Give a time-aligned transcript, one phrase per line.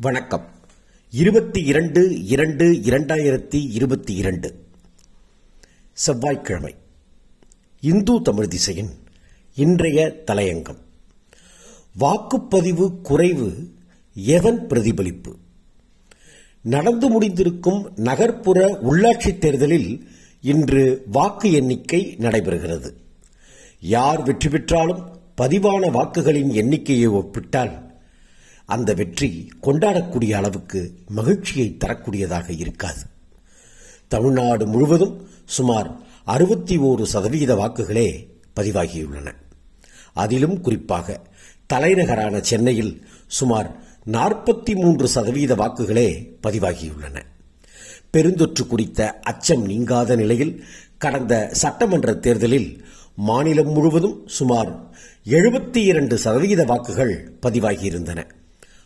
[0.00, 0.46] வணக்கம்.
[1.10, 4.64] இருபத்தி இரண்டு இரண்டு இரண்டாயிரத்தி இருபத்தி இரண்டு.
[5.92, 6.74] செவ்வாய்க்கிழமை.
[7.80, 8.90] இந்து தமிழ் திசையின்
[9.54, 10.76] இன்றைய தலையங்கம்.
[12.00, 13.70] வாக்குப்பதிவு குறைவு
[14.14, 15.36] எதன் பிரதிபலிப்பு?
[16.62, 20.08] நடந்து முடிந்திருக்கும் நகர்ப்புற உள்ளாட்சித் தேர்தலில்
[20.40, 22.92] இன்று வாக்கு எண்ணிக்கை நடைபெறுகிறது.
[23.80, 27.86] யார் வெற்றி பெற்றாலும் பதிவான வாக்குகளின் எண்ணிக்கையை ஒப்பிட்டால்
[28.74, 33.00] அந்த வெற்றி கொண்டாடக்கூடிய அளவுக்கு மகிழ்ச்சியை தரக்கூடியதாக இருக்காது.
[34.08, 35.88] தமிழ்நாடு முழுவதும் சுமார்
[36.24, 38.08] அறுபத்தி ஓரு சதவீத வாக்குகளே
[38.56, 39.28] பதிவாகியுள்ளன.
[40.12, 41.20] அதிலும் குறிப்பாக
[41.66, 42.92] தலைநகரான சென்னையில்
[43.26, 43.76] சுமார்
[44.12, 46.08] நாற்பத்தி மூன்று சதவீத வாக்குகளே
[46.46, 47.16] பதிவாகியுள்ளன.
[48.12, 50.64] பெருந்தொற்று குறித்த அச்சம் நீங்காத நிலையில்
[50.98, 54.90] கடந்த சட்டமன்ற தேர்தலில் மாநிலம் முழுவதும் சுமார்
[55.26, 58.20] எழுபத்தி இரண்டு சதவீத வாக்குகள் பதிவாகியிருந்தன.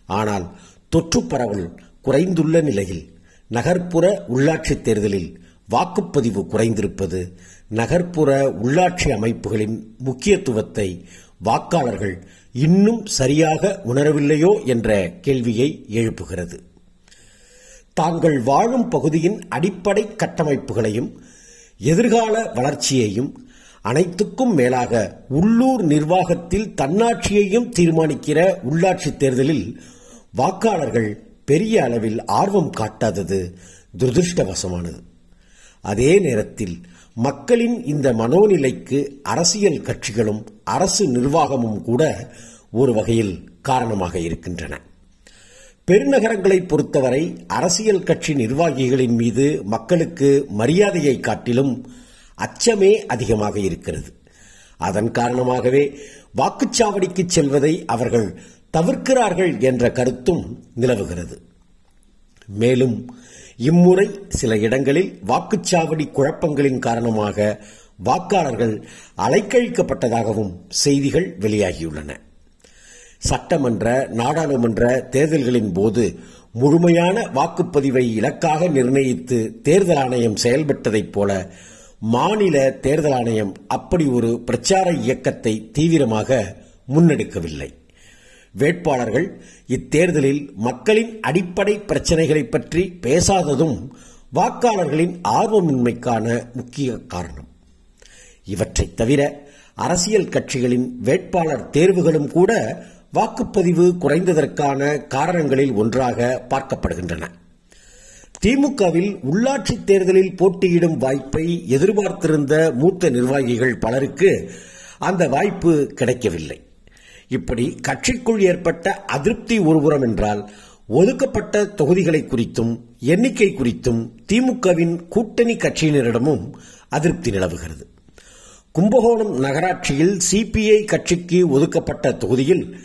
[0.07, 0.57] ஆனால்
[0.89, 7.33] தொற்று பரவல் குறைந்துள்ள நிலையில் நகர்ப்புற உள்ளாட்சித் தேர்தலில் வாக்குப்பதிவு குறைந்திருப்பது
[7.69, 11.05] நகர்ப்புற உள்ளாட்சி அமைப்புகளின் முக்கியத்துவத்தை
[11.45, 16.59] வாக்காளர்கள் இன்னும் சரியாக உணரவில்லையோ என்ற கேள்வியை எழுப்புகிறது.
[17.95, 21.13] தாங்கள் வாழும் பகுதியின் அடிப்படை கட்டமைப்புகளையும்
[21.79, 23.47] எதிர்கால வளர்ச்சியையும்
[23.83, 29.81] அனைத்துக்கும் மேலாக உள்ளூர் நிர்வாகத்தில் தன்னாட்சியையும் தீர்மானிக்கிற உள்ளாட்சித் தேர்தலில்
[30.37, 31.11] வாக்காளர்கள்
[31.45, 33.53] பெரிய அளவில் ஆர்வம் காட்டாதது
[33.99, 35.01] துரதிருஷ்டவசமானது.
[35.81, 36.81] அதே நேரத்தில்
[37.15, 42.33] மக்களின் இந்த மனோநிலைக்கு அரசியல் கட்சிகளும் அரசு நிர்வாகமும் கூட
[42.71, 44.81] ஒரு வகையில் காரணமாக இருக்கின்றன.
[45.91, 51.87] பெருநகரங்களை பொறுத்தவரை அரசியல் கட்சி நிர்வாகிகளின் மீது மக்களுக்கு மரியாதையை காட்டிலும்
[52.45, 54.11] அச்சமே அதிகமாக இருக்கிறது.
[54.79, 55.85] அதன் காரணமாகவே
[56.37, 58.29] வாக்குச்சாவடிக்கு செல்வதை அவர்கள்
[58.77, 61.37] தவிர்க்கிறார்கள் என்ற கருத்தும் நிலவுகிறது.
[62.47, 62.97] மேலும்
[63.57, 67.61] இம்முறை சில இடங்களில் வாக்குச்சாவடி குழப்பங்களின் காரணமாக
[68.05, 68.75] வாக்காளர்கள்
[69.17, 72.11] அலைக்கழிக்கப்பட்டதாகவும் செய்திகள் வெளியாகியுள்ளன.
[73.19, 76.05] சட்டமன்ற நாடாளுமன்ற தேர்தல்களின் போது
[76.53, 81.31] முழுமையான வாக்குப்பதிவை இலக்காக நிர்ணயித்து தேர்தல் ஆணையம் செயல்பட்டதைப் போல
[82.03, 86.57] மாநில தேர்தல் ஆணையம் அப்படி ஒரு பிரச்சார இயக்கத்தை தீவிரமாக
[86.95, 87.69] முன்னெடுக்கவில்லை.
[88.53, 93.77] வேட்பாளர்கள் இத்தேர்தலில் மக்களின் அடிப்படை பிரச்சனைகளை பற்றி பேசாததும்
[94.35, 97.49] வாக்காளர்களின் ஆர்வமின்மைக்கான முக்கிய காரணம்.
[98.45, 102.53] இவற்றை தவிர அரசியல் கட்சிகளின் வேட்பாளர் தேர்வுகளும் கூட
[103.13, 107.25] வாக்குப்பதிவு குறைந்ததற்கான காரணங்களில் ஒன்றாக பார்க்கப்படுகின்றன.
[108.47, 114.51] திமுகவில் உள்ளாட்சி தேர்தலில் போட்டியிடும் வாய்ப்பை எதிர்பார்த்திருந்த மூத்த நிர்வாகிகள் பலருக்கு
[114.99, 116.61] அந்த வாய்ப்பு கிடைக்கவில்லை.
[117.29, 120.51] இப்படி கட்சிக்குள் ஏற்பட்ட அதிருப்தி ஒருபுறம் என்றால்
[120.87, 126.45] ஒதுக்கப்பட்ட தொகுதிகளை குறித்தும் எண்ணிக்கை குறித்தும் திமுகவின் கூட்டணி கட்சியினரிடமும்
[126.89, 127.87] அதிருப்தி நிலவுகிறது.
[128.73, 132.77] கும்பகோணம் நகராட்சியில் சிபிஐ கட்சிக்கு ஒதுக்கப்பட்ட தொகுதியில்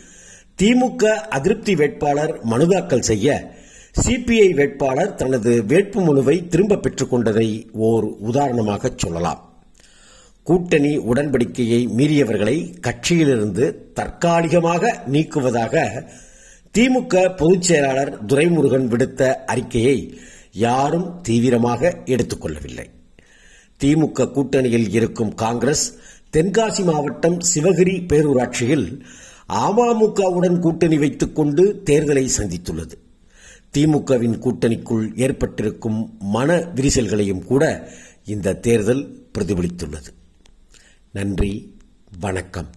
[0.62, 3.56] திமுக அதிருப்தி வேட்பாளர் மனு தாக்கல் செய்ய
[4.04, 9.42] சிபிஐ வேட்பாளர் தனது வேட்புமனுவை திரும்ப பெற்றுக் கொண்டதை ஓர் உதாரணமாக சொல்லலாம்.
[10.44, 16.04] கூட்டணி உடன்படிக்கையை மீறியவர்களை கட்சியிலிருந்து தற்காலிகமாக நீக்குவதாக
[16.76, 19.98] திமுக பொதுச் செயலாளர் துரைமுருகன் விடுத்த அறிக்கையை
[20.66, 22.88] யாரும் தீவிரமாக எடுத்துக்கொள்ளவில்லை
[23.82, 25.86] திமுக கூட்டணியில் இருக்கும் காங்கிரஸ்
[26.38, 28.88] தென்காசி மாவட்டம் சிவகிரி பேரூராட்சியில்
[29.66, 32.96] அமமுகவுடன் கூட்டணி வைத்துக் கொண்டு தேர்தலை சந்தித்துள்ளது.
[33.78, 37.90] திமுகவின் கூட்டணிக்குள் ஏற்பட்டிருக்கும் மன விரிசல்களையும் கூட
[38.26, 40.08] இந்த தேர்தல் பிரதிபலித்துள்ளது.
[41.12, 41.78] நன்றி.
[42.20, 42.70] வணக்கம்.